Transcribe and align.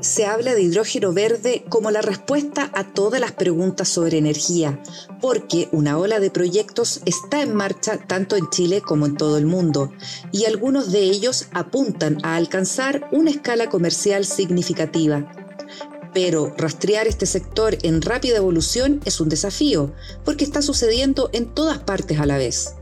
Se 0.00 0.26
habla 0.26 0.54
de 0.54 0.62
hidrógeno 0.62 1.12
verde 1.12 1.64
como 1.68 1.90
la 1.90 2.02
respuesta 2.02 2.70
a 2.74 2.92
todas 2.92 3.20
las 3.20 3.32
preguntas 3.32 3.88
sobre 3.88 4.18
energía, 4.18 4.82
porque 5.20 5.68
una 5.72 5.98
ola 5.98 6.20
de 6.20 6.30
proyectos 6.30 7.00
está 7.04 7.42
en 7.42 7.54
marcha 7.54 7.98
tanto 7.98 8.36
en 8.36 8.48
Chile 8.50 8.80
como 8.80 9.06
en 9.06 9.16
todo 9.16 9.38
el 9.38 9.46
mundo, 9.46 9.92
y 10.30 10.44
algunos 10.44 10.92
de 10.92 11.00
ellos 11.00 11.46
apuntan 11.52 12.18
a 12.22 12.36
alcanzar 12.36 13.08
una 13.12 13.30
escala 13.30 13.68
comercial 13.68 14.24
significativa. 14.24 15.32
Pero 16.14 16.52
rastrear 16.56 17.06
este 17.06 17.26
sector 17.26 17.78
en 17.82 18.02
rápida 18.02 18.36
evolución 18.36 19.00
es 19.04 19.20
un 19.20 19.28
desafío, 19.28 19.92
porque 20.24 20.44
está 20.44 20.62
sucediendo 20.62 21.30
en 21.32 21.46
todas 21.46 21.78
partes 21.78 22.20
a 22.20 22.26
la 22.26 22.38
vez. 22.38 22.74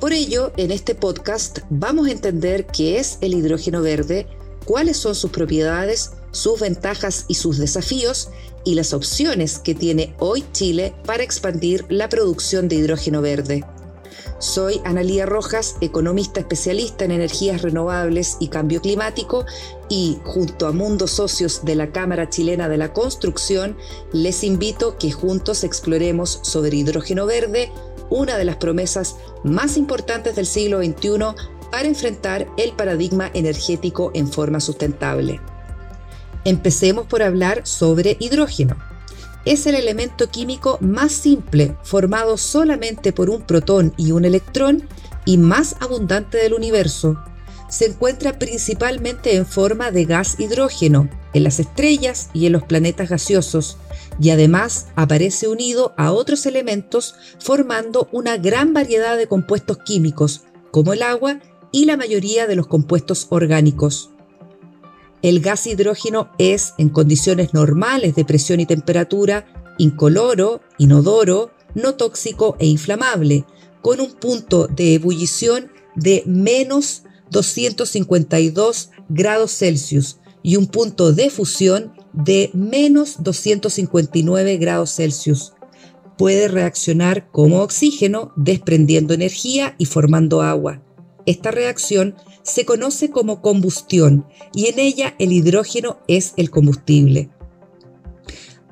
Por 0.00 0.12
ello, 0.12 0.52
en 0.56 0.70
este 0.72 0.94
podcast 0.94 1.60
vamos 1.70 2.08
a 2.08 2.12
entender 2.12 2.66
qué 2.66 2.98
es 2.98 3.18
el 3.20 3.34
hidrógeno 3.34 3.82
verde, 3.82 4.26
cuáles 4.64 4.96
son 4.96 5.14
sus 5.14 5.30
propiedades, 5.30 6.12
sus 6.32 6.58
ventajas 6.60 7.24
y 7.28 7.34
sus 7.34 7.58
desafíos 7.58 8.30
y 8.64 8.74
las 8.74 8.92
opciones 8.92 9.58
que 9.58 9.74
tiene 9.74 10.14
hoy 10.18 10.44
Chile 10.52 10.94
para 11.06 11.22
expandir 11.22 11.84
la 11.88 12.08
producción 12.08 12.68
de 12.68 12.76
hidrógeno 12.76 13.22
verde. 13.22 13.64
Soy 14.38 14.80
Analía 14.84 15.24
Rojas, 15.24 15.76
economista 15.80 16.40
especialista 16.40 17.04
en 17.04 17.12
energías 17.12 17.62
renovables 17.62 18.38
y 18.40 18.48
cambio 18.48 18.80
climático 18.80 19.46
y 19.88 20.18
junto 20.24 20.66
a 20.66 20.72
Mundos 20.72 21.12
Socios 21.12 21.64
de 21.64 21.76
la 21.76 21.92
Cámara 21.92 22.28
Chilena 22.28 22.68
de 22.68 22.76
la 22.76 22.92
Construcción 22.92 23.76
les 24.12 24.42
invito 24.42 24.98
que 24.98 25.12
juntos 25.12 25.62
exploremos 25.62 26.40
sobre 26.42 26.76
hidrógeno 26.76 27.24
verde, 27.24 27.70
una 28.10 28.36
de 28.36 28.44
las 28.44 28.56
promesas 28.56 29.14
más 29.44 29.76
importantes 29.76 30.34
del 30.34 30.46
siglo 30.46 30.78
XXI 30.78 31.36
para 31.70 31.88
enfrentar 31.88 32.48
el 32.56 32.72
paradigma 32.72 33.30
energético 33.34 34.10
en 34.12 34.26
forma 34.26 34.58
sustentable. 34.58 35.40
Empecemos 36.44 37.06
por 37.06 37.22
hablar 37.22 37.66
sobre 37.66 38.16
hidrógeno. 38.20 38.76
Es 39.44 39.66
el 39.66 39.74
elemento 39.74 40.30
químico 40.30 40.78
más 40.80 41.12
simple, 41.12 41.76
formado 41.82 42.36
solamente 42.36 43.12
por 43.12 43.28
un 43.28 43.42
protón 43.42 43.92
y 43.96 44.12
un 44.12 44.24
electrón, 44.24 44.88
y 45.24 45.38
más 45.38 45.76
abundante 45.80 46.38
del 46.38 46.54
universo. 46.54 47.22
Se 47.68 47.86
encuentra 47.86 48.38
principalmente 48.38 49.34
en 49.34 49.46
forma 49.46 49.90
de 49.90 50.04
gas 50.04 50.38
hidrógeno, 50.38 51.08
en 51.32 51.44
las 51.44 51.58
estrellas 51.58 52.28
y 52.34 52.46
en 52.46 52.52
los 52.52 52.64
planetas 52.64 53.08
gaseosos, 53.08 53.78
y 54.20 54.30
además 54.30 54.88
aparece 54.94 55.48
unido 55.48 55.94
a 55.96 56.12
otros 56.12 56.44
elementos 56.46 57.14
formando 57.38 58.08
una 58.12 58.36
gran 58.36 58.74
variedad 58.74 59.16
de 59.16 59.26
compuestos 59.26 59.78
químicos, 59.78 60.42
como 60.70 60.92
el 60.92 61.02
agua 61.02 61.40
y 61.70 61.86
la 61.86 61.96
mayoría 61.96 62.46
de 62.46 62.56
los 62.56 62.66
compuestos 62.66 63.26
orgánicos. 63.30 64.10
El 65.22 65.40
gas 65.40 65.68
hidrógeno 65.68 66.30
es, 66.38 66.74
en 66.78 66.88
condiciones 66.88 67.54
normales 67.54 68.16
de 68.16 68.24
presión 68.24 68.58
y 68.58 68.66
temperatura, 68.66 69.46
incoloro, 69.78 70.60
inodoro, 70.78 71.52
no 71.74 71.94
tóxico 71.94 72.56
e 72.58 72.66
inflamable, 72.66 73.44
con 73.82 74.00
un 74.00 74.12
punto 74.12 74.66
de 74.66 74.94
ebullición 74.94 75.70
de 75.94 76.24
menos 76.26 77.04
252 77.30 78.90
grados 79.08 79.52
Celsius 79.56 80.18
y 80.42 80.56
un 80.56 80.66
punto 80.66 81.12
de 81.12 81.30
fusión 81.30 81.92
de 82.12 82.50
menos 82.52 83.22
259 83.22 84.56
grados 84.56 84.94
Celsius. 84.94 85.52
Puede 86.18 86.48
reaccionar 86.48 87.30
como 87.30 87.60
oxígeno, 87.60 88.32
desprendiendo 88.36 89.14
energía 89.14 89.76
y 89.78 89.86
formando 89.86 90.42
agua. 90.42 90.82
Esta 91.26 91.52
reacción 91.52 92.16
se 92.42 92.64
conoce 92.64 93.10
como 93.10 93.40
combustión 93.40 94.26
y 94.54 94.66
en 94.66 94.78
ella 94.78 95.14
el 95.18 95.32
hidrógeno 95.32 95.98
es 96.08 96.34
el 96.36 96.50
combustible. 96.50 97.30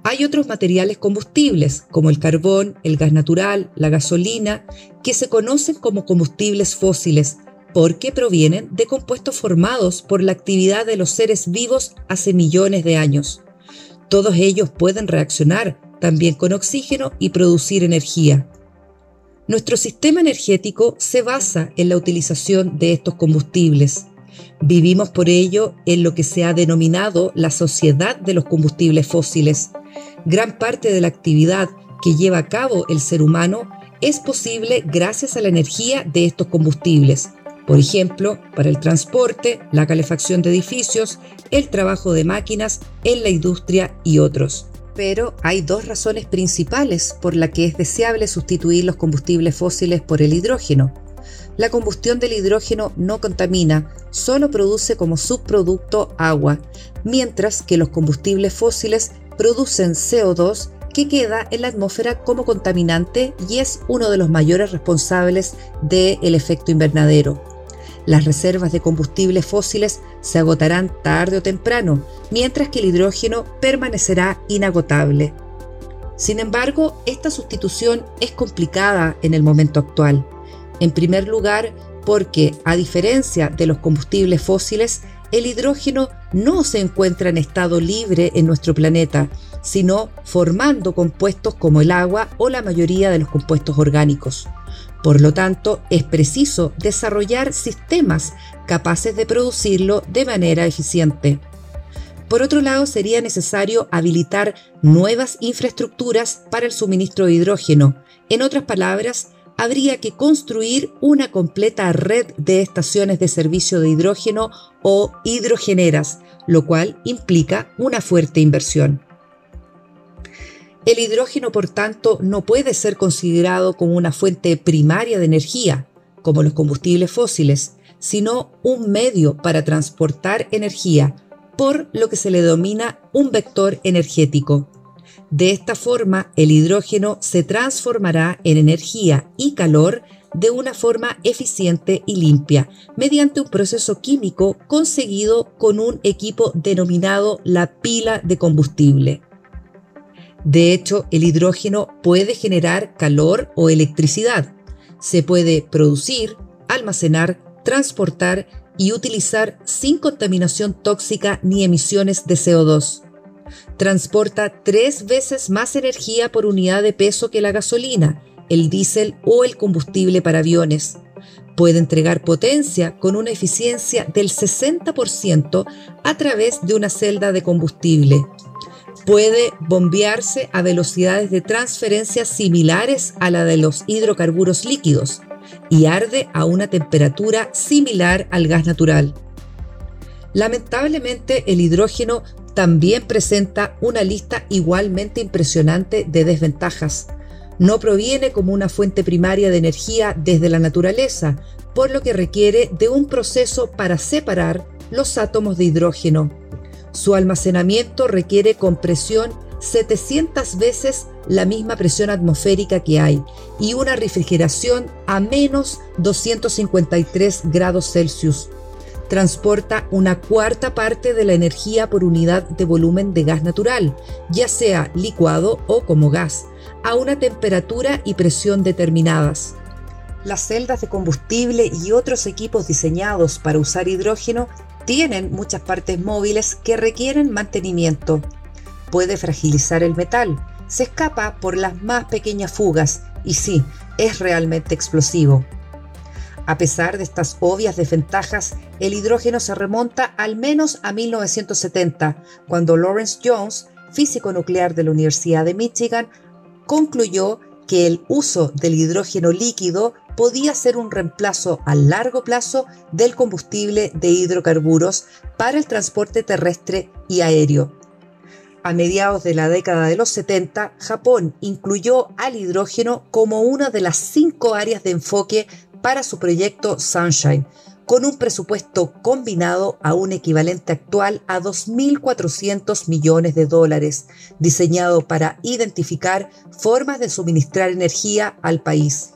Hay 0.03 0.25
otros 0.25 0.47
materiales 0.47 0.97
combustibles, 0.97 1.85
como 1.91 2.09
el 2.09 2.19
carbón, 2.19 2.79
el 2.83 2.97
gas 2.97 3.13
natural, 3.13 3.71
la 3.77 3.91
gasolina, 3.91 4.65
que 5.03 5.13
se 5.13 5.29
conocen 5.29 5.75
como 5.75 6.07
combustibles 6.07 6.75
fósiles 6.75 7.37
porque 7.75 8.11
provienen 8.11 8.69
de 8.73 8.87
compuestos 8.87 9.37
formados 9.37 10.03
por 10.03 10.23
la 10.23 10.33
actividad 10.33 10.87
de 10.87 10.97
los 10.97 11.11
seres 11.11 11.51
vivos 11.51 11.95
hace 12.09 12.33
millones 12.33 12.83
de 12.85 12.97
años. 12.97 13.43
Todos 14.09 14.35
ellos 14.37 14.71
pueden 14.71 15.07
reaccionar 15.07 15.81
también 16.01 16.35
con 16.35 16.53
oxígeno 16.53 17.13
y 17.19 17.31
producir 17.31 17.85
energía. 17.85 18.51
Nuestro 19.51 19.77
sistema 19.77 20.21
energético 20.21 20.95
se 20.99 21.23
basa 21.23 21.73
en 21.77 21.89
la 21.89 21.97
utilización 21.97 22.79
de 22.79 22.93
estos 22.93 23.17
combustibles. 23.17 24.07
Vivimos 24.61 25.09
por 25.09 25.29
ello 25.29 25.75
en 25.87 26.05
lo 26.05 26.15
que 26.15 26.23
se 26.23 26.45
ha 26.45 26.55
denominado 26.55 27.33
la 27.35 27.51
sociedad 27.51 28.15
de 28.15 28.33
los 28.33 28.45
combustibles 28.45 29.09
fósiles. 29.09 29.71
Gran 30.25 30.57
parte 30.57 30.93
de 30.93 31.01
la 31.01 31.09
actividad 31.09 31.69
que 32.01 32.15
lleva 32.15 32.39
a 32.39 32.49
cabo 32.49 32.87
el 32.89 33.01
ser 33.01 33.23
humano 33.23 33.69
es 34.01 34.21
posible 34.21 34.85
gracias 34.87 35.37
a 35.37 35.41
la 35.41 35.49
energía 35.49 36.05
de 36.05 36.27
estos 36.27 36.47
combustibles. 36.47 37.31
Por 37.67 37.81
ejemplo, 37.81 38.39
para 38.55 38.69
el 38.69 38.79
transporte, 38.79 39.59
la 39.73 39.85
calefacción 39.85 40.43
de 40.43 40.51
edificios, 40.51 41.19
el 41.51 41.71
trabajo 41.71 42.13
de 42.13 42.23
máquinas 42.23 42.83
en 43.03 43.25
la 43.25 43.31
industria 43.31 43.97
y 44.05 44.21
otros. 44.21 44.67
Pero 44.95 45.35
hay 45.43 45.63
dos 45.63 45.87
razones 45.87 46.27
principales 46.27 47.17
por 47.21 47.35
las 47.35 47.51
que 47.51 47.67
es 47.67 47.77
deseable 47.77 48.27
sustituir 48.27 48.85
los 48.85 48.97
combustibles 48.97 49.55
fósiles 49.55 50.01
por 50.01 50.23
el 50.23 50.33
hidrógeno. 50.35 50.93
La 51.57 51.71
combustión 51.71 52.19
del 52.19 52.33
hidrógeno 52.33 52.93
no 52.97 53.21
contamina, 53.21 53.93
solo 54.11 54.51
produce 54.51 54.97
como 54.97 55.17
subproducto 55.17 56.15
agua, 56.19 56.59
mientras 57.05 57.63
que 57.63 57.77
los 57.77 57.91
combustibles 57.91 58.55
fósiles 58.55 59.13
producen 59.37 59.93
CO2 59.93 60.71
que 60.93 61.09
queda 61.09 61.47
en 61.51 61.63
la 61.63 61.69
atmósfera 61.69 62.23
como 62.25 62.45
contaminante 62.45 63.35
y 63.49 63.59
es 63.59 63.81
uno 63.89 64.11
de 64.11 64.17
los 64.17 64.29
mayores 64.29 64.73
responsables 64.73 65.55
del 65.83 66.35
efecto 66.35 66.73
invernadero. 66.73 67.50
Las 68.07 68.25
reservas 68.25 68.73
de 68.73 68.81
combustibles 68.81 69.47
fósiles 69.47 70.01
se 70.21 70.39
agotarán 70.39 70.91
tarde 71.03 71.39
o 71.39 71.43
temprano, 71.43 72.03
mientras 72.31 72.69
que 72.69 72.81
el 72.81 72.87
hidrógeno 72.87 73.45
permanecerá 73.61 74.41
inagotable. 74.49 75.35
Sin 76.17 76.39
embargo, 76.39 77.03
esta 77.07 77.31
sustitución 77.31 78.05
es 78.21 78.33
complicada 78.33 79.17
en 79.23 79.35
el 79.35 79.43
momento 79.43 79.81
actual. 79.81 80.27
En 80.79 80.91
primer 80.91 81.29
lugar, 81.29 81.73
porque, 82.05 82.55
a 82.65 82.77
diferencia 82.77 83.49
de 83.49 83.67
los 83.67 83.79
combustibles 83.79 84.43
fósiles, 84.43 85.03
el 85.33 85.47
hidrógeno 85.47 86.09
no 86.33 86.65
se 86.65 86.81
encuentra 86.81 87.29
en 87.29 87.39
estado 87.39 87.81
libre 87.81 88.33
en 88.35 88.47
nuestro 88.47 88.75
planeta, 88.75 89.29
sino 89.63 90.09
formando 90.25 90.93
compuestos 90.93 91.55
como 91.55 91.81
el 91.81 91.91
agua 91.91 92.29
o 92.39 92.49
la 92.49 92.63
mayoría 92.63 93.11
de 93.11 93.21
los 93.21 93.29
compuestos 93.29 93.79
orgánicos. 93.79 94.49
Por 95.03 95.21
lo 95.21 95.33
tanto, 95.33 95.81
es 95.91 96.03
preciso 96.03 96.73
desarrollar 96.79 97.53
sistemas 97.53 98.35
capaces 98.67 99.17
de 99.17 99.27
producirlo 99.27 100.03
de 100.09 100.25
manera 100.25 100.67
eficiente. 100.67 101.41
Por 102.29 102.43
otro 102.43 102.61
lado, 102.61 102.87
sería 102.87 103.21
necesario 103.21 103.89
habilitar 103.91 104.55
nuevas 104.83 105.37
infraestructuras 105.41 106.43
para 106.51 106.67
el 106.67 106.73
suministro 106.73 107.27
de 107.27 107.33
hidrógeno. 107.33 107.97
En 108.29 108.43
otras 108.43 108.65
palabras, 108.65 109.31
habría 109.57 109.99
que 109.99 110.13
construir 110.13 110.93
una 111.01 111.31
completa 111.31 111.93
red 111.93 112.29
de 112.37 112.63
estaciones 112.63 113.19
de 113.19 113.29
servicio 113.29 113.81
de 113.81 113.91
hidrógeno 113.91 114.51
o 114.83 115.13
hidrogeneras, 115.25 116.21
lo 116.47 116.65
cual 116.67 117.01
implica 117.05 117.69
una 117.77 118.01
fuerte 118.01 118.41
inversión. 118.41 119.03
El 120.87 120.99
hidrógeno, 120.99 121.53
por 121.53 121.69
tanto, 121.69 122.19
no 122.23 122.43
puede 122.43 122.73
ser 122.73 122.97
considerado 122.97 123.75
como 123.77 123.95
una 123.95 124.13
fuente 124.13 124.57
primaria 124.57 125.19
de 125.19 125.27
energía, 125.27 125.87
como 126.23 126.43
los 126.43 126.55
combustibles 126.55 127.11
fósiles, 127.11 127.77
sino 127.99 128.53
un 128.63 128.91
medio 128.91 129.37
para 129.37 129.63
transportar 129.63 130.49
energía, 130.53 131.15
por 131.59 131.91
lo 131.93 132.09
que 132.09 132.17
se 132.17 132.31
le 132.31 132.41
denomina 132.41 132.99
un 133.13 133.31
vector 133.31 133.79
energético. 133.85 134.71
De 135.31 135.51
esta 135.51 135.75
forma, 135.75 136.33
el 136.37 136.51
hidrógeno 136.51 137.19
se 137.21 137.43
transformará 137.43 138.41
en 138.43 138.57
energía 138.57 139.31
y 139.37 139.53
calor 139.53 140.03
de 140.33 140.51
una 140.51 140.73
forma 140.73 141.19
eficiente 141.25 142.03
y 142.07 142.17
limpia, 142.17 142.71
mediante 142.97 143.41
un 143.41 143.49
proceso 143.49 144.01
químico 144.01 144.57
conseguido 144.67 145.53
con 145.59 145.79
un 145.79 146.01
equipo 146.05 146.53
denominado 146.55 147.41
la 147.45 147.81
pila 147.81 148.21
de 148.25 148.39
combustible. 148.39 149.21
De 150.45 150.73
hecho, 150.73 151.07
el 151.11 151.25
hidrógeno 151.25 151.89
puede 152.03 152.35
generar 152.35 152.97
calor 152.97 153.51
o 153.57 153.71
electricidad. 153.71 154.55
Se 155.01 155.23
puede 155.23 155.63
producir, 155.63 156.37
almacenar, 156.69 157.39
transportar 157.65 158.47
y 158.79 158.93
utilizar 158.93 159.59
sin 159.65 159.99
contaminación 159.99 160.75
tóxica 160.75 161.41
ni 161.43 161.65
emisiones 161.65 162.27
de 162.27 162.35
CO2. 162.35 163.03
Transporta 163.77 164.63
tres 164.63 165.07
veces 165.07 165.51
más 165.51 165.77
energía 165.77 166.31
por 166.31 166.47
unidad 166.47 166.83
de 166.83 166.93
peso 166.93 167.31
que 167.31 167.41
la 167.41 167.53
gasolina, 167.53 168.23
el 168.49 168.71
diésel 168.71 169.17
o 169.25 169.45
el 169.45 169.57
combustible 169.57 170.23
para 170.23 170.39
aviones. 170.39 170.99
Puede 171.57 171.79
entregar 171.79 172.23
potencia 172.25 172.99
con 172.99 173.17
una 173.17 173.31
eficiencia 173.31 174.07
del 174.15 174.31
60% 174.31 175.67
a 176.05 176.17
través 176.17 176.61
de 176.63 176.75
una 176.75 176.89
celda 176.89 177.33
de 177.33 177.43
combustible. 177.43 178.25
Puede 179.11 179.53
bombearse 179.59 180.49
a 180.53 180.63
velocidades 180.63 181.33
de 181.33 181.41
transferencia 181.41 182.25
similares 182.25 183.15
a 183.19 183.33
la 183.33 183.45
de 183.45 183.57
los 183.57 183.83
hidrocarburos 183.89 184.65
líquidos 184.65 185.21
y 185.69 185.87
arde 185.87 186.29
a 186.33 186.45
una 186.45 186.69
temperatura 186.69 187.51
similar 187.53 188.29
al 188.31 188.47
gas 188.47 188.67
natural. 188.67 189.13
Lamentablemente, 190.33 191.43
el 191.49 191.61
hidrógeno 191.61 192.23
también 192.55 193.03
presenta 193.03 193.77
una 193.81 194.05
lista 194.05 194.45
igualmente 194.49 195.21
impresionante 195.21 196.07
de 196.09 196.25
desventajas. 196.25 197.09
No 197.59 197.81
proviene 197.81 198.31
como 198.31 198.53
una 198.53 198.69
fuente 198.69 199.03
primaria 199.03 199.51
de 199.51 199.57
energía 199.57 200.15
desde 200.17 200.49
la 200.49 200.61
naturaleza, 200.61 201.35
por 201.75 201.91
lo 201.91 202.01
que 202.01 202.13
requiere 202.13 202.71
de 202.79 202.89
un 202.89 203.07
proceso 203.07 203.73
para 203.73 203.99
separar 203.99 204.65
los 204.93 205.19
átomos 205.19 205.59
de 205.59 205.65
hidrógeno. 205.65 206.31
Su 206.93 207.15
almacenamiento 207.15 208.09
requiere 208.09 208.55
compresión 208.55 209.33
700 209.61 210.59
veces 210.59 211.07
la 211.29 211.45
misma 211.45 211.77
presión 211.77 212.11
atmosférica 212.11 212.81
que 212.81 212.99
hay 212.99 213.23
y 213.59 213.75
una 213.75 213.95
refrigeración 213.95 214.87
a 215.07 215.21
menos 215.21 215.81
253 215.99 217.43
grados 217.45 217.93
Celsius 217.93 218.49
transporta 219.11 219.89
una 219.91 220.21
cuarta 220.21 220.75
parte 220.75 221.15
de 221.15 221.25
la 221.25 221.35
energía 221.35 221.91
por 221.91 222.05
unidad 222.05 222.45
de 222.45 222.65
volumen 222.65 223.13
de 223.13 223.25
gas 223.25 223.43
natural, 223.43 223.95
ya 224.31 224.47
sea 224.47 224.91
licuado 224.95 225.59
o 225.67 225.85
como 225.85 226.11
gas, 226.11 226.47
a 226.85 226.95
una 226.95 227.19
temperatura 227.19 228.01
y 228.05 228.15
presión 228.15 228.63
determinadas. 228.63 229.57
Las 230.23 230.47
celdas 230.47 230.81
de 230.83 230.89
combustible 230.89 231.73
y 231.85 231.91
otros 231.91 232.27
equipos 232.27 232.69
diseñados 232.69 233.41
para 233.41 233.59
usar 233.59 233.89
hidrógeno 233.89 234.49
tienen 234.85 235.33
muchas 235.33 235.63
partes 235.63 236.01
móviles 236.01 236.57
que 236.57 236.77
requieren 236.77 237.31
mantenimiento. 237.31 238.23
Puede 238.91 239.17
fragilizar 239.17 239.83
el 239.83 239.95
metal, 239.95 240.39
se 240.67 240.85
escapa 240.85 241.37
por 241.41 241.57
las 241.57 241.83
más 241.83 242.07
pequeñas 242.07 242.53
fugas 242.53 243.03
y 243.25 243.35
sí, 243.35 243.65
es 243.99 244.19
realmente 244.19 244.75
explosivo. 244.75 245.45
A 246.47 246.59
pesar 246.59 246.97
de 246.97 247.05
estas 247.05 247.37
obvias 247.41 247.77
desventajas, 247.77 248.57
el 248.81 248.95
hidrógeno 248.95 249.39
se 249.41 249.55
remonta 249.55 250.05
al 250.05 250.37
menos 250.37 250.81
a 250.83 250.93
1970, 250.93 252.23
cuando 252.49 252.77
Lawrence 252.77 253.21
Jones, 253.23 253.69
físico 253.93 254.33
nuclear 254.33 254.75
de 254.75 254.85
la 254.85 254.91
Universidad 254.91 255.45
de 255.45 255.55
Michigan, 255.55 256.09
concluyó 256.67 257.41
que 257.69 257.87
el 257.87 258.05
uso 258.09 258.53
del 258.55 258.75
hidrógeno 258.75 259.31
líquido 259.31 259.95
podía 260.17 260.55
ser 260.55 260.77
un 260.77 260.91
reemplazo 260.91 261.61
a 261.67 261.75
largo 261.75 262.25
plazo 262.25 262.67
del 262.93 263.15
combustible 263.15 263.93
de 263.95 264.09
hidrocarburos 264.09 265.07
para 265.37 265.59
el 265.59 265.67
transporte 265.67 266.23
terrestre 266.23 266.91
y 267.09 267.21
aéreo. 267.21 267.73
A 268.63 268.75
mediados 268.75 269.23
de 269.23 269.35
la 269.35 269.49
década 269.49 269.87
de 269.87 269.97
los 269.97 270.11
70, 270.11 270.75
Japón 270.79 271.35
incluyó 271.41 272.09
al 272.19 272.37
hidrógeno 272.37 273.05
como 273.11 273.41
una 273.41 273.71
de 273.71 273.81
las 273.81 273.97
cinco 273.97 274.55
áreas 274.55 274.83
de 274.83 274.91
enfoque 274.91 275.47
para 275.81 276.03
su 276.03 276.19
proyecto 276.19 276.79
Sunshine, 276.79 277.47
con 277.87 278.05
un 278.05 278.19
presupuesto 278.19 278.93
combinado 279.03 279.79
a 279.83 279.95
un 279.95 280.13
equivalente 280.13 280.75
actual 280.75 281.23
a 281.27 281.41
2.400 281.41 282.89
millones 282.89 283.35
de 283.35 283.47
dólares, 283.47 284.07
diseñado 284.39 285.09
para 285.09 285.41
identificar 285.43 286.31
formas 286.57 287.01
de 287.01 287.09
suministrar 287.09 287.71
energía 287.71 288.37
al 288.43 288.63
país. 288.63 289.15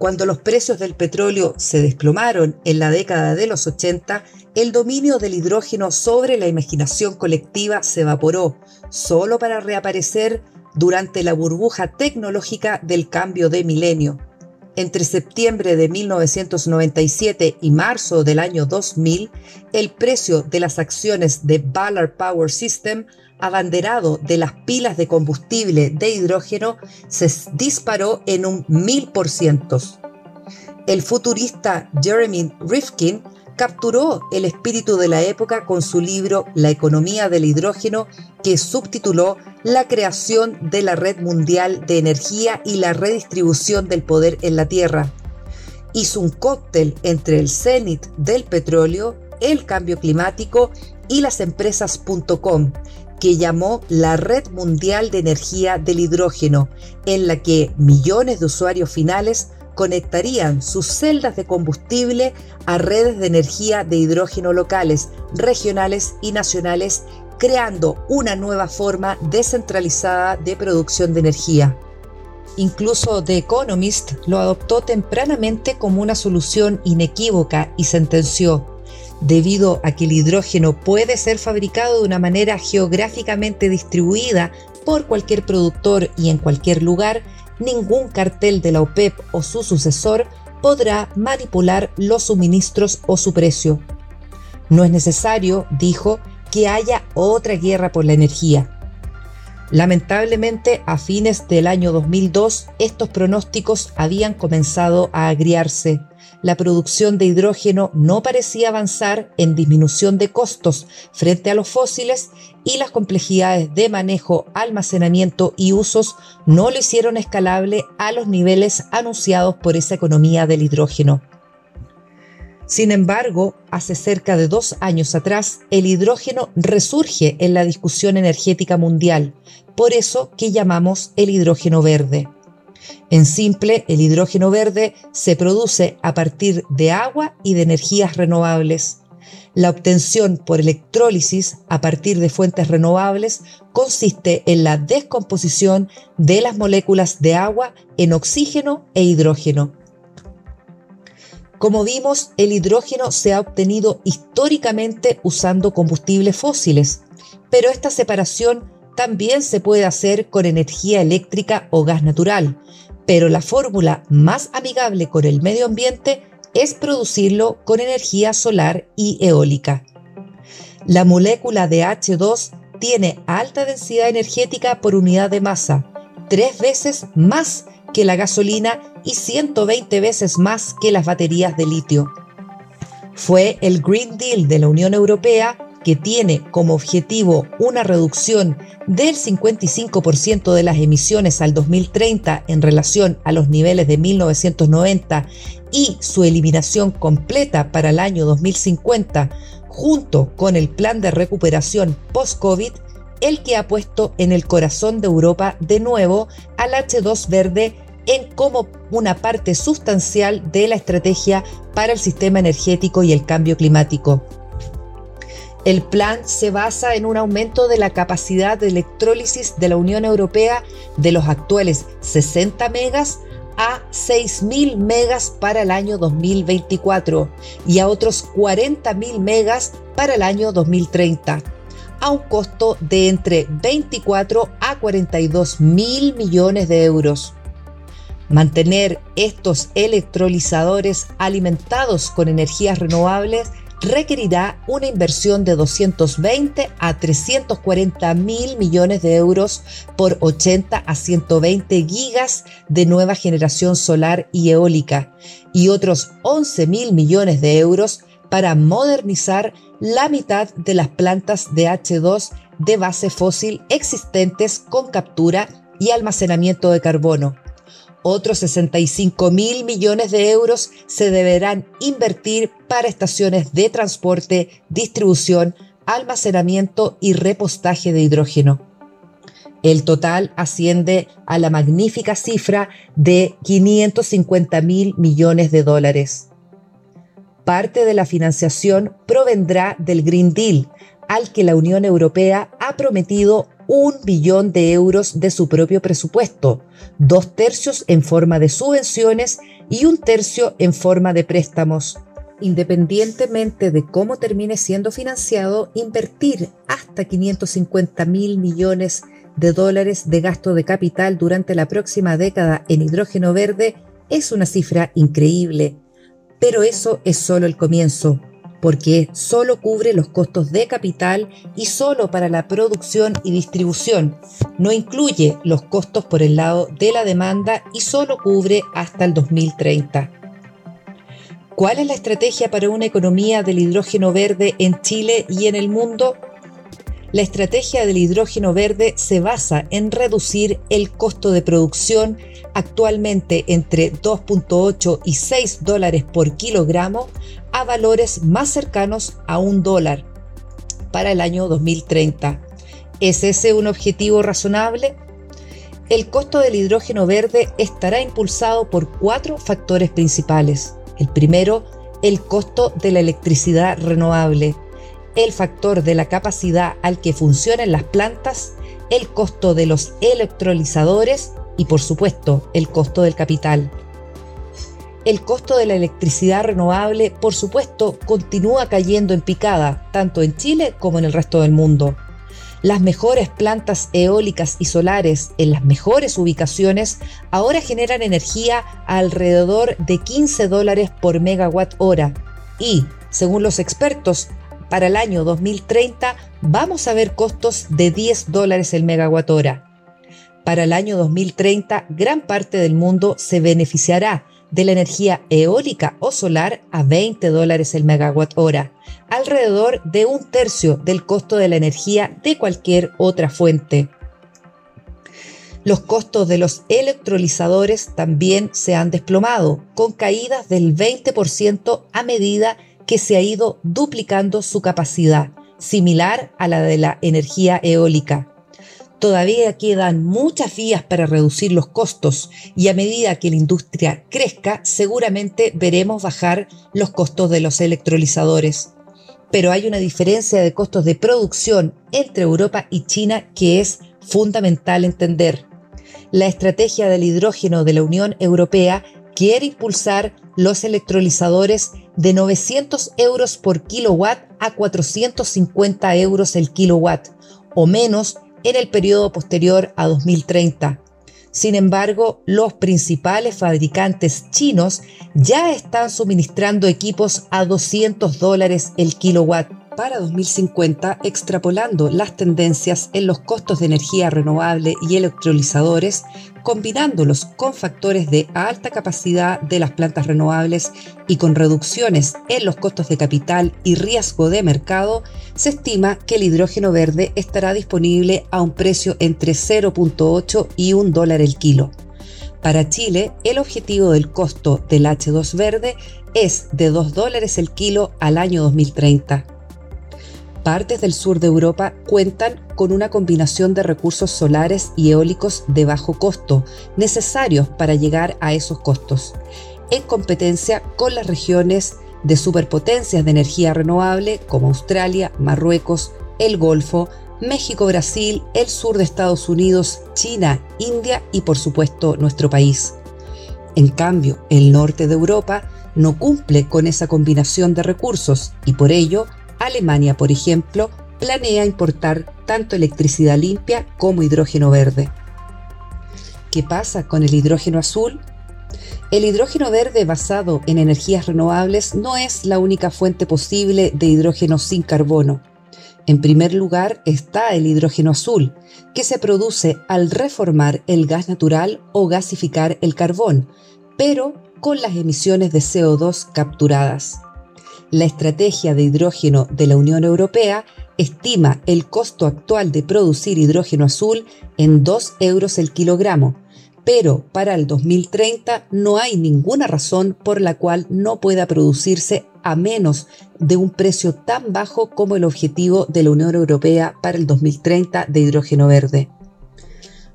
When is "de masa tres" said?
175.30-176.58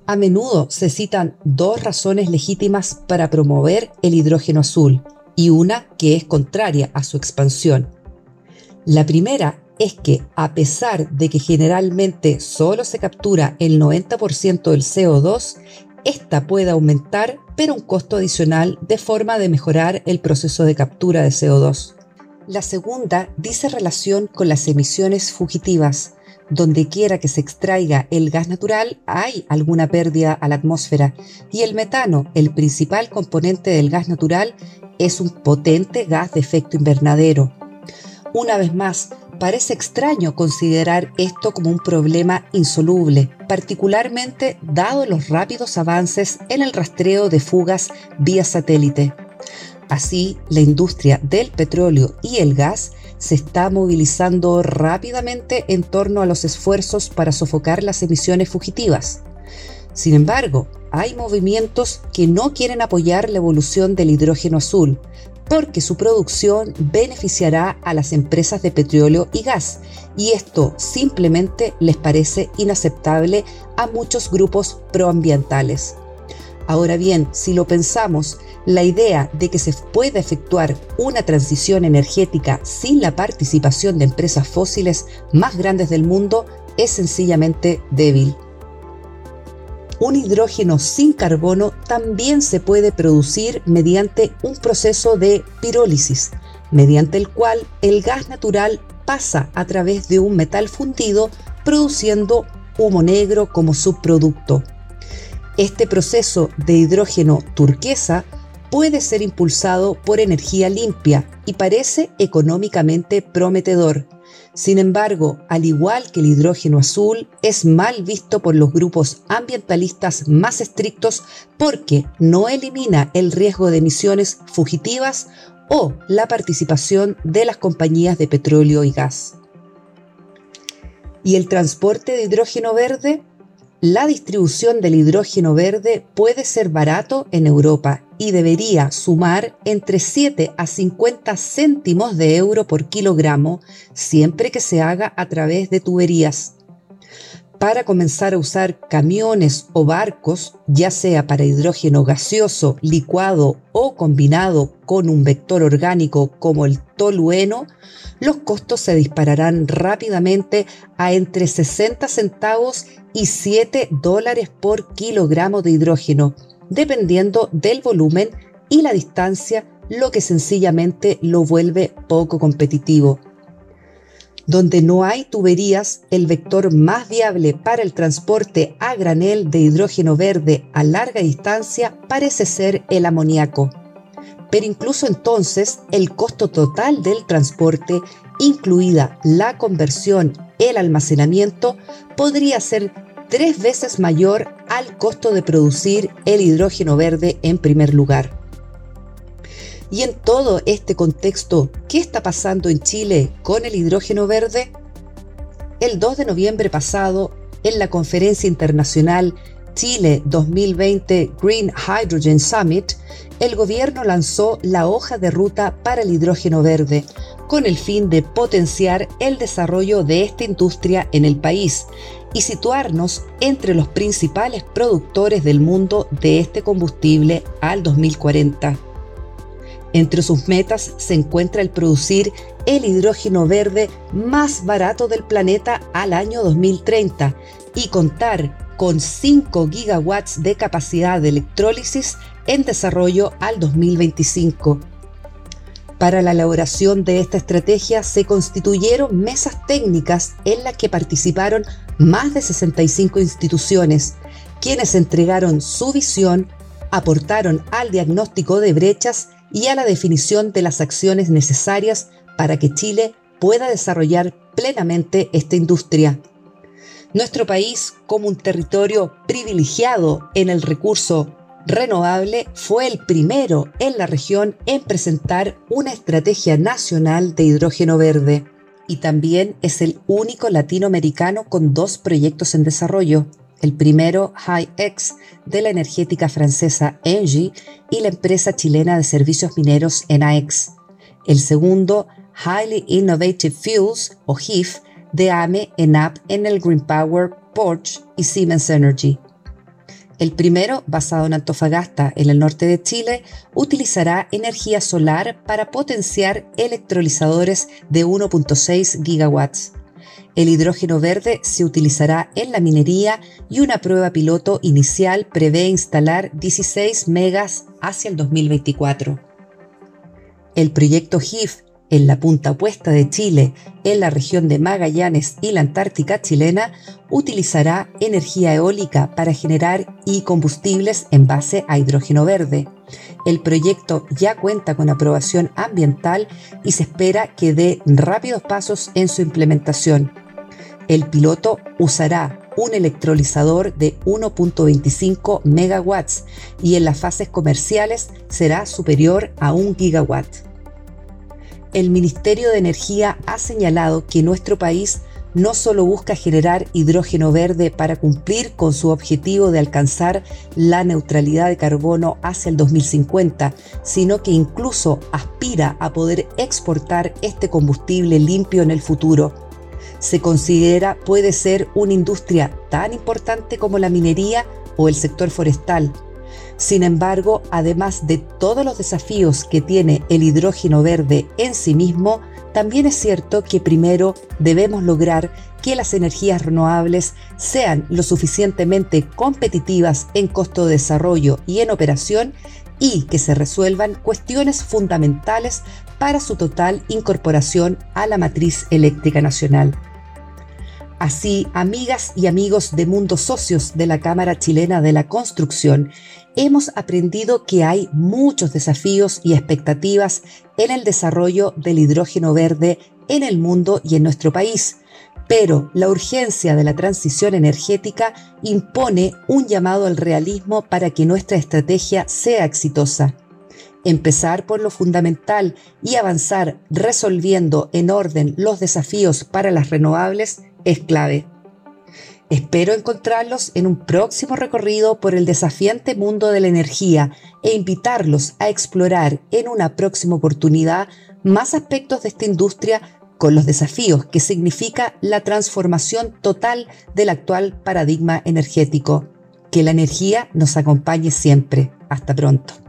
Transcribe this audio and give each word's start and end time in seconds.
A 0.06 0.16
menudo 0.16 0.68
se 0.70 0.90
citan 0.90 1.36
dos 1.44 1.84
razones 1.84 2.30
legítimas 2.30 3.02
para 3.06 3.30
promover 3.30 3.92
el 4.02 4.14
hidrógeno 4.14 4.62
azul 4.62 5.04
y 5.36 5.50
una 5.50 5.88
que 5.98 6.16
es 6.16 6.24
contraria 6.24 6.92
a 6.94 7.04
su 7.04 7.18
expansión. 7.18 7.90
La 8.86 9.06
primera 9.06 9.62
es 9.80 9.94
que, 9.94 10.24
a 10.36 10.54
pesar 10.54 11.10
de 11.10 11.30
que 11.30 11.40
generalmente 11.40 12.40
solo 12.40 12.86
se 12.86 13.00
captura 13.00 13.56
el 13.60 13.80
90% 13.80 14.72
del 14.72 14.84
CO2, 14.84 15.58
esta 16.06 16.48
puede 16.48 16.70
aumentar, 16.70 17.40
pero 17.56 17.74
un 17.74 17.82
costo 17.82 18.18
adicional 18.18 18.78
de 18.88 18.98
forma 18.98 19.40
de 19.40 19.50
mejorar 19.50 20.04
el 20.06 20.20
proceso 20.20 20.64
de 20.64 20.76
captura 20.76 21.24
de 21.24 21.30
CO2. 21.30 21.96
La 22.48 22.62
segunda 22.62 23.30
dice 23.38 23.70
relación 23.70 24.28
con 24.28 24.48
las 24.48 24.68
emisiones 24.68 25.32
fugitivas. 25.34 26.14
Donde 26.52 26.88
quiera 26.88 27.18
que 27.18 27.28
se 27.28 27.42
extraiga 27.42 28.08
el 28.12 28.30
gas 28.30 28.48
natural 28.48 29.02
hay 29.08 29.48
alguna 29.50 29.88
pérdida 29.88 30.34
a 30.34 30.48
la 30.48 30.56
atmósfera 30.56 31.16
y 31.52 31.62
el 31.62 31.74
metano, 31.74 32.30
el 32.36 32.54
principal 32.54 33.10
componente 33.10 33.72
del 33.72 33.90
gas 33.90 34.10
natural, 34.10 34.54
es 35.00 35.20
un 35.20 35.30
potente 35.30 36.06
gas 36.06 36.32
de 36.32 36.40
efecto 36.40 36.78
invernadero. 36.78 37.52
Una 38.34 38.58
vez 38.58 38.74
más, 38.74 39.10
parece 39.40 39.74
extraño 39.74 40.36
considerar 40.36 41.14
esto 41.18 41.52
como 41.52 41.70
un 41.70 41.80
problema 41.80 42.46
insoluble, 42.52 43.30
particularmente 43.48 44.58
dado 44.62 45.06
los 45.06 45.30
rápidos 45.30 45.78
avances 45.78 46.40
en 46.50 46.62
el 46.62 46.74
rastreo 46.74 47.30
de 47.30 47.40
fugas 47.40 47.90
vía 48.20 48.44
satélite. 48.44 49.14
Así, 49.90 50.38
la 50.50 50.62
industria 50.62 51.20
del 51.22 51.52
petróleo 51.52 52.16
y 52.22 52.38
el 52.38 52.56
gas 52.56 52.94
se 53.18 53.36
está 53.36 53.70
movilizando 53.70 54.64
rápidamente 54.64 55.66
en 55.68 55.84
torno 55.84 56.22
a 56.22 56.26
los 56.26 56.44
esfuerzos 56.44 57.10
para 57.10 57.32
sofocar 57.32 57.84
las 57.84 58.02
emisiones 58.04 58.50
fugitivas. 58.50 59.22
Sin 59.94 60.14
embargo, 60.14 60.68
hay 60.98 61.14
movimientos 61.14 62.02
que 62.14 62.26
no 62.26 62.54
quieren 62.54 62.82
apoyar 62.82 63.30
la 63.30 63.38
evolución 63.38 63.96
del 63.96 64.12
hidrógeno 64.12 64.58
azul, 64.58 64.98
porque 65.50 65.82
su 65.82 65.98
producción 65.98 66.74
beneficiará 66.80 67.78
a 67.84 67.94
las 67.94 68.14
empresas 68.14 68.62
de 68.62 68.72
petróleo 68.72 69.28
y 69.34 69.44
gas, 69.44 69.80
y 70.18 70.32
esto 70.32 70.74
simplemente 70.78 71.74
les 71.80 71.98
parece 71.98 72.50
inaceptable 72.58 73.44
a 73.78 73.88
muchos 73.88 74.32
grupos 74.32 74.80
proambientales. 74.92 75.96
Ahora 76.68 76.98
bien, 76.98 77.28
si 77.32 77.54
lo 77.54 77.68
pensamos, 77.68 78.40
la 78.66 78.82
idea 78.82 79.30
de 79.34 79.50
que 79.50 79.60
se 79.60 79.74
pueda 79.74 80.20
efectuar 80.20 80.76
una 80.98 81.22
transición 81.24 81.86
energética 81.86 82.60
sin 82.64 83.02
la 83.02 83.16
participación 83.16 84.00
de 84.00 84.06
empresas 84.06 84.48
fósiles 84.48 85.06
más 85.32 85.58
grandes 85.58 85.90
del 85.90 86.04
mundo 86.04 86.46
es 86.78 86.90
sencillamente 86.90 87.82
débil. 87.92 88.36
Un 90.00 90.16
hidrógeno 90.16 90.78
sin 90.78 91.14
carbono 91.14 91.72
también 91.88 92.42
se 92.42 92.60
puede 92.60 92.92
producir 92.92 93.62
mediante 93.66 94.34
un 94.42 94.56
proceso 94.56 95.18
de 95.18 95.44
pirólisis, 95.62 96.32
mediante 96.72 97.18
el 97.18 97.30
cual 97.30 97.60
el 97.82 98.02
gas 98.02 98.28
natural 98.28 98.82
pasa 99.06 99.50
a 99.54 99.66
través 99.66 100.08
de 100.10 100.20
un 100.20 100.36
metal 100.36 100.68
fundido 100.68 101.30
produciendo 101.64 102.46
humo 102.78 103.04
negro 103.04 103.52
como 103.52 103.74
subproducto. 103.74 104.64
Este 105.58 105.88
proceso 105.88 106.50
de 106.66 106.74
hidrógeno 106.74 107.40
turquesa 107.56 108.26
puede 108.70 109.00
ser 109.00 109.22
impulsado 109.22 109.94
por 109.94 110.20
energía 110.20 110.70
limpia 110.70 111.26
y 111.46 111.54
parece 111.54 112.10
económicamente 112.20 113.22
prometedor, 113.22 114.08
sin 114.56 114.80
embargo, 114.80 115.38
al 115.50 115.66
igual 115.66 116.12
que 116.12 116.22
el 116.22 116.28
hidrógeno 116.28 116.80
azul, 116.80 117.28
es 117.42 117.66
mal 117.66 118.04
visto 118.04 118.40
por 118.40 118.56
los 118.56 118.72
grupos 118.72 119.22
ambientalistas 119.28 120.30
más 120.30 120.62
estrictos 120.62 121.24
porque 121.58 122.06
no 122.20 122.48
elimina 122.48 123.12
el 123.14 123.34
riesgo 123.34 123.70
de 123.70 123.78
emisiones 123.78 124.40
fugitivas 124.46 125.28
o 125.70 125.94
la 126.08 126.28
participación 126.28 127.18
de 127.26 127.44
las 127.44 127.58
compañías 127.58 128.18
de 128.18 128.30
petróleo 128.30 128.86
y 128.86 128.92
gas. 128.92 129.36
¿Y 131.22 131.36
el 131.36 131.50
transporte 131.50 132.14
de 132.14 132.24
hidrógeno 132.24 132.74
verde? 132.74 133.24
La 133.88 134.08
distribución 134.08 134.82
del 134.82 134.96
hidrógeno 134.96 135.54
verde 135.54 136.04
puede 136.16 136.44
ser 136.44 136.70
barato 136.70 137.28
en 137.30 137.46
Europa 137.46 138.02
y 138.18 138.32
debería 138.32 138.90
sumar 138.90 139.60
entre 139.64 140.00
7 140.00 140.54
a 140.58 140.66
50 140.66 141.38
céntimos 141.38 142.18
de 142.18 142.36
euro 142.36 142.66
por 142.66 142.90
kilogramo 142.90 143.62
siempre 143.94 144.50
que 144.50 144.60
se 144.60 144.82
haga 144.82 145.14
a 145.16 145.30
través 145.30 145.70
de 145.70 145.82
tuberías. 145.82 146.56
Para 147.60 147.86
comenzar 147.86 148.34
a 148.34 148.38
usar 148.38 148.80
camiones 148.90 149.68
o 149.74 149.86
barcos, 149.86 150.56
ya 150.68 150.92
sea 150.92 151.26
para 151.26 151.46
hidrógeno 151.46 152.04
gaseoso, 152.04 152.78
licuado 152.82 153.58
o 153.72 153.96
combinado 153.96 154.74
con 154.86 155.10
un 155.10 155.24
vector 155.24 155.64
orgánico 155.64 156.32
como 156.40 156.66
el 156.66 156.80
tolueno, 156.80 157.66
los 158.20 158.38
costos 158.38 158.82
se 158.82 158.96
dispararán 158.96 159.68
rápidamente 159.68 160.66
a 160.98 161.14
entre 161.14 161.48
60 161.48 162.08
centavos 162.08 162.88
y 163.14 163.28
7 163.28 163.88
dólares 163.90 164.50
por 164.50 164.94
kilogramo 164.94 165.62
de 165.62 165.72
hidrógeno, 165.72 166.36
dependiendo 166.70 167.50
del 167.52 167.82
volumen 167.82 168.30
y 168.70 168.82
la 168.82 168.92
distancia, 168.92 169.66
lo 169.90 170.12
que 170.12 170.22
sencillamente 170.22 171.20
lo 171.22 171.44
vuelve 171.44 171.94
poco 172.08 172.40
competitivo. 172.40 173.20
Donde 174.48 174.84
no 174.84 175.04
hay 175.04 175.24
tuberías, 175.24 176.02
el 176.12 176.28
vector 176.28 176.72
más 176.72 177.10
viable 177.10 177.54
para 177.54 177.82
el 177.82 177.94
transporte 177.94 178.76
a 178.80 178.96
granel 178.96 179.50
de 179.50 179.60
hidrógeno 179.60 180.16
verde 180.16 180.70
a 180.74 180.84
larga 180.84 181.22
distancia 181.22 181.98
parece 182.08 182.46
ser 182.46 182.84
el 182.90 183.08
amoníaco. 183.08 183.72
Pero 184.52 184.66
incluso 184.66 185.08
entonces 185.08 185.80
el 185.92 186.12
costo 186.12 186.50
total 186.50 187.02
del 187.02 187.26
transporte 187.26 188.00
incluida 188.40 189.20
la 189.24 189.58
conversión, 189.58 190.34
el 190.60 190.78
almacenamiento, 190.78 191.78
podría 192.16 192.60
ser 192.60 192.94
tres 193.30 193.60
veces 193.60 194.00
mayor 194.00 194.48
al 194.70 194.98
costo 194.98 195.32
de 195.32 195.42
producir 195.42 196.12
el 196.26 196.42
hidrógeno 196.42 196.96
verde 196.98 197.40
en 197.42 197.58
primer 197.58 197.94
lugar. 197.96 198.45
Y 199.92 200.02
en 200.02 200.14
todo 200.14 200.62
este 200.66 200.96
contexto, 200.96 201.70
¿qué 201.88 202.00
está 202.00 202.24
pasando 202.24 202.70
en 202.70 202.80
Chile 202.80 203.32
con 203.44 203.66
el 203.66 203.76
hidrógeno 203.76 204.28
verde? 204.28 204.72
El 205.80 206.00
2 206.00 206.18
de 206.18 206.26
noviembre 206.26 206.70
pasado, 206.70 207.32
en 207.64 207.80
la 207.80 207.90
conferencia 207.90 208.48
internacional 208.48 209.36
Chile 209.76 210.22
2020 210.26 211.32
Green 211.42 211.72
Hydrogen 211.76 212.40
Summit, 212.40 212.94
el 213.40 213.56
gobierno 213.56 214.04
lanzó 214.04 214.58
la 214.62 214.88
hoja 214.88 215.18
de 215.18 215.30
ruta 215.30 215.76
para 215.84 216.02
el 216.02 216.14
hidrógeno 216.14 216.64
verde, 216.64 217.04
con 217.48 217.66
el 217.66 217.78
fin 217.78 218.10
de 218.10 218.22
potenciar 218.22 219.08
el 219.20 219.38
desarrollo 219.38 220.04
de 220.04 220.24
esta 220.24 220.46
industria 220.46 221.10
en 221.12 221.26
el 221.26 221.36
país 221.36 221.86
y 222.34 222.42
situarnos 222.42 223.24
entre 223.42 223.76
los 223.76 223.88
principales 223.90 224.64
productores 224.64 225.44
del 225.44 225.60
mundo 225.60 226.08
de 226.22 226.40
este 226.40 226.62
combustible 226.62 227.44
al 227.62 227.84
2040. 227.84 228.78
Entre 229.96 230.22
sus 230.24 230.50
metas 230.50 230.92
se 230.98 231.14
encuentra 231.14 231.62
el 231.62 231.70
producir 231.70 232.34
el 232.66 232.84
hidrógeno 232.84 233.48
verde 233.48 233.90
más 234.12 234.66
barato 234.66 235.08
del 235.08 235.24
planeta 235.24 235.80
al 235.94 236.12
año 236.12 236.44
2030 236.44 237.34
y 237.76 237.88
contar 237.88 238.76
con 238.76 239.00
5 239.00 239.70
gigawatts 239.70 240.44
de 240.44 240.56
capacidad 240.56 241.22
de 241.22 241.30
electrólisis 241.30 242.18
en 242.46 242.64
desarrollo 242.64 243.32
al 243.40 243.58
2025. 243.62 244.82
Para 245.98 246.22
la 246.22 246.32
elaboración 246.32 247.06
de 247.06 247.22
esta 247.22 247.38
estrategia 247.38 248.04
se 248.04 248.26
constituyeron 248.26 249.18
mesas 249.18 249.66
técnicas 249.66 250.34
en 250.44 250.66
las 250.66 250.76
que 250.76 250.90
participaron 250.90 251.64
más 251.98 252.34
de 252.34 252.42
65 252.42 253.22
instituciones, 253.22 254.16
quienes 254.60 254.94
entregaron 254.94 255.62
su 255.62 255.94
visión, 255.94 256.50
aportaron 256.92 257.64
al 257.72 257.92
diagnóstico 257.92 258.60
de 258.60 258.74
brechas 258.74 259.30
y 259.56 259.68
a 259.68 259.76
la 259.76 259.86
definición 259.86 260.52
de 260.52 260.62
las 260.62 260.82
acciones 260.82 261.30
necesarias 261.30 262.10
para 262.38 262.60
que 262.60 262.74
Chile 262.74 263.16
pueda 263.40 263.70
desarrollar 263.70 264.34
plenamente 264.54 265.30
esta 265.32 265.56
industria. 265.56 266.20
Nuestro 267.14 267.46
país, 267.46 267.94
como 268.06 268.28
un 268.28 268.36
territorio 268.36 269.14
privilegiado 269.30 270.30
en 270.36 270.50
el 270.50 270.62
recurso 270.62 271.34
renovable, 271.66 272.50
fue 272.54 272.86
el 272.88 273.00
primero 273.06 273.72
en 273.80 273.98
la 273.98 274.08
región 274.08 274.58
en 274.66 274.84
presentar 274.84 275.58
una 275.70 275.94
estrategia 275.94 276.58
nacional 276.58 277.34
de 277.34 277.44
hidrógeno 277.44 277.98
verde 277.98 278.44
y 278.90 278.98
también 278.98 279.56
es 279.62 279.82
el 279.82 280.02
único 280.06 280.50
latinoamericano 280.50 281.46
con 281.46 281.74
dos 281.74 281.98
proyectos 281.98 282.56
en 282.56 282.66
desarrollo, 282.66 283.26
el 283.62 283.74
primero 283.74 284.34
HyX 284.36 285.16
de 285.46 285.62
la 285.62 285.70
energética 285.70 286.30
francesa 286.30 287.00
Engie 287.04 287.52
y 287.90 288.02
la 288.02 288.10
empresa 288.10 288.54
chilena 288.54 288.98
de 288.98 289.04
servicios 289.04 289.58
mineros 289.58 290.04
ENAEX. 290.08 290.74
El 291.26 291.40
segundo, 291.40 292.08
Highly 292.46 292.84
Innovative 292.88 293.54
Fuels 293.54 294.18
o 294.26 294.36
HIF 294.38 294.80
de 295.14 295.32
AME, 295.32 295.72
ENAP, 295.78 296.18
Enel 296.28 296.60
Green 296.60 296.82
Power, 296.82 297.32
Porsche 297.54 298.02
y 298.18 298.26
Siemens 298.26 298.70
Energy. 298.70 299.18
El 300.20 300.32
primero, 300.32 300.84
basado 300.88 301.26
en 301.26 301.34
Antofagasta, 301.34 302.14
en 302.16 302.30
el 302.30 302.40
norte 302.40 302.66
de 302.66 302.82
Chile, 302.82 303.24
utilizará 303.54 304.28
energía 304.32 304.80
solar 304.80 305.44
para 305.46 305.72
potenciar 305.72 306.50
electrolizadores 306.58 307.68
de 307.90 308.06
1.6 308.06 309.04
gigawatts. 309.04 309.74
El 310.36 310.50
hidrógeno 310.50 311.00
verde 311.00 311.40
se 311.44 311.64
utilizará 311.64 312.30
en 312.36 312.52
la 312.52 312.60
minería 312.60 313.22
y 313.50 313.62
una 313.62 313.78
prueba 313.78 314.12
piloto 314.12 314.60
inicial 314.62 315.28
prevé 315.32 315.70
instalar 315.70 316.30
16 316.34 317.08
megas 317.08 317.66
hacia 317.82 318.10
el 318.10 318.18
2024. 318.18 319.18
El 320.56 320.72
proyecto 320.72 321.20
HIF 321.22 321.62
en 321.90 322.08
la 322.08 322.20
punta 322.20 322.52
opuesta 322.52 322.92
de 322.92 323.10
Chile, 323.10 323.54
en 323.84 324.00
la 324.00 324.10
región 324.10 324.48
de 324.48 324.60
Magallanes 324.60 325.38
y 325.42 325.52
la 325.52 325.62
Antártica 325.62 326.22
chilena, 326.22 326.74
utilizará 327.10 327.90
energía 328.00 328.56
eólica 328.56 329.16
para 329.16 329.34
generar 329.34 329.96
y 330.06 330.22
combustibles 330.22 331.08
en 331.12 331.28
base 331.28 331.64
a 331.68 331.78
hidrógeno 331.78 332.26
verde. 332.26 332.68
El 333.26 333.40
proyecto 333.42 334.06
ya 334.10 334.36
cuenta 334.36 334.76
con 334.76 334.90
aprobación 334.90 335.52
ambiental 335.56 336.28
y 336.64 336.72
se 336.72 336.84
espera 336.84 337.36
que 337.36 337.54
dé 337.54 337.82
rápidos 337.86 338.42
pasos 338.42 338.92
en 338.96 339.08
su 339.08 339.22
implementación. 339.22 340.25
El 340.88 341.08
piloto 341.08 341.60
usará 341.80 342.40
un 342.58 342.74
electrolizador 342.74 343.74
de 343.76 344.00
1.25 344.06 345.42
megawatts 345.44 346.26
y 346.62 346.76
en 346.76 346.86
las 346.86 347.00
fases 347.00 347.28
comerciales 347.28 348.10
será 348.30 348.66
superior 348.66 349.32
a 349.40 349.54
1 349.54 349.76
gigawatt 349.78 350.46
el 351.76 351.90
Ministerio 351.90 352.52
de 352.52 352.58
Energía 352.58 353.18
ha 353.26 353.38
señalado 353.38 354.08
que 354.08 354.24
nuestro 354.24 354.58
país 354.58 355.02
no 355.34 355.54
solo 355.54 355.84
busca 355.84 356.16
generar 356.16 356.68
hidrógeno 356.72 357.34
verde 357.34 357.70
para 357.70 357.98
cumplir 357.98 358.54
con 358.54 358.72
su 358.72 358.92
objetivo 358.92 359.52
de 359.52 359.60
alcanzar 359.60 360.24
la 360.56 360.86
neutralidad 360.86 361.50
de 361.50 361.58
carbono 361.58 362.18
hacia 362.22 362.50
el 362.50 362.56
2050, 362.56 363.54
sino 363.84 364.24
que 364.24 364.32
incluso 364.32 365.02
aspira 365.12 365.76
a 365.82 365.92
poder 365.92 366.30
exportar 366.38 367.14
este 367.22 367.50
combustible 367.50 368.20
limpio 368.20 368.62
en 368.62 368.72
el 368.72 368.82
futuro. 368.82 369.45
Se 370.00 370.22
considera 370.22 370.98
puede 371.06 371.32
ser 371.32 371.68
una 371.76 371.94
industria 371.94 372.52
tan 372.70 372.94
importante 372.94 373.58
como 373.58 373.80
la 373.80 373.90
minería 373.90 374.46
o 374.78 374.90
el 374.90 374.96
sector 374.96 375.30
forestal, 375.30 375.92
sin 376.58 376.84
embargo, 376.84 377.42
además 377.52 378.08
de 378.08 378.18
todos 378.18 378.64
los 378.64 378.78
desafíos 378.78 379.44
que 379.44 379.62
tiene 379.62 380.04
el 380.10 380.24
hidrógeno 380.24 380.84
verde 380.84 381.28
en 381.38 381.54
sí 381.54 381.76
mismo, 381.76 382.22
también 382.54 382.86
es 382.86 382.96
cierto 382.96 383.44
que 383.44 383.60
primero 383.60 384.16
debemos 384.40 384.84
lograr 384.84 385.32
que 385.66 385.76
las 385.76 385.96
energías 385.96 386.46
renovables 386.46 387.16
sean 387.38 387.88
lo 387.90 388.04
suficientemente 388.04 389.02
competitivas 389.16 390.06
en 390.14 390.28
costo 390.28 390.68
de 390.68 390.74
desarrollo 390.74 391.40
y 391.48 391.62
en 391.62 391.72
operación 391.72 392.34
y 392.78 393.06
que 393.06 393.18
se 393.18 393.34
resuelvan 393.34 393.96
cuestiones 393.96 394.64
fundamentales 394.64 395.64
para 395.98 396.20
su 396.20 396.36
total 396.36 396.84
incorporación 396.88 397.80
a 397.96 398.06
la 398.06 398.20
matriz 398.20 398.68
eléctrica 398.70 399.24
nacional. 399.24 399.76
Así, 401.00 401.48
amigas 401.56 402.14
y 402.16 402.28
amigos 402.28 402.76
de 402.76 402.86
Mundos 402.86 403.22
Socios 403.22 403.76
de 403.76 403.88
la 403.88 404.00
Cámara 404.00 404.38
Chilena 404.38 404.84
de 404.84 404.94
la 404.94 405.08
Construcción, 405.08 405.90
hemos 406.36 406.70
aprendido 406.76 407.44
que 407.44 407.64
hay 407.64 407.90
muchos 407.92 408.54
desafíos 408.54 409.20
y 409.24 409.34
expectativas 409.34 410.22
en 410.58 410.70
el 410.70 410.84
desarrollo 410.84 411.56
del 411.58 411.80
hidrógeno 411.80 412.36
verde 412.36 412.78
en 413.08 413.24
el 413.24 413.40
mundo 413.40 413.82
y 413.84 413.96
en 413.96 414.04
nuestro 414.04 414.32
país, 414.32 414.78
pero 415.28 415.72
la 415.74 415.90
urgencia 415.90 416.56
de 416.56 416.64
la 416.64 416.76
transición 416.76 417.34
energética 417.34 418.14
impone 418.44 419.14
un 419.28 419.48
llamado 419.48 419.88
al 419.88 419.98
realismo 419.98 420.62
para 420.62 420.92
que 420.92 421.06
nuestra 421.06 421.38
estrategia 421.38 422.06
sea 422.08 422.46
exitosa. 422.46 423.16
Empezar 423.84 424.46
por 424.46 424.62
lo 424.62 424.72
fundamental 424.72 425.56
y 425.84 425.96
avanzar 425.96 426.60
resolviendo 426.70 427.70
en 427.72 427.92
orden 427.92 428.34
los 428.38 428.60
desafíos 428.60 429.24
para 429.24 429.52
las 429.52 429.70
renovables 429.70 430.42
es 430.64 430.80
clave. 430.80 431.28
Espero 432.32 432.74
encontrarlos 432.74 433.52
en 433.54 433.68
un 433.68 433.86
próximo 433.86 434.36
recorrido 434.36 435.00
por 435.00 435.14
el 435.14 435.28
desafiante 435.28 435.94
mundo 435.94 436.32
de 436.32 436.40
la 436.40 436.48
energía 436.48 437.12
e 437.44 437.54
invitarlos 437.54 438.34
a 438.40 438.50
explorar 438.50 439.22
en 439.30 439.48
una 439.48 439.76
próxima 439.76 440.16
oportunidad 440.16 440.88
más 441.24 441.54
aspectos 441.54 442.02
de 442.02 442.10
esta 442.10 442.26
industria 442.26 442.82
con 443.18 443.36
los 443.36 443.46
desafíos 443.46 444.06
que 444.06 444.20
significa 444.20 444.94
la 445.02 445.22
transformación 445.22 446.14
total 446.22 446.68
del 446.94 447.10
actual 447.10 447.60
paradigma 447.64 448.22
energético. 448.26 449.08
Que 449.52 449.64
la 449.64 449.72
energía 449.72 450.30
nos 450.34 450.58
acompañe 450.58 451.12
siempre. 451.12 451.72
Hasta 451.90 452.14
pronto. 452.14 452.65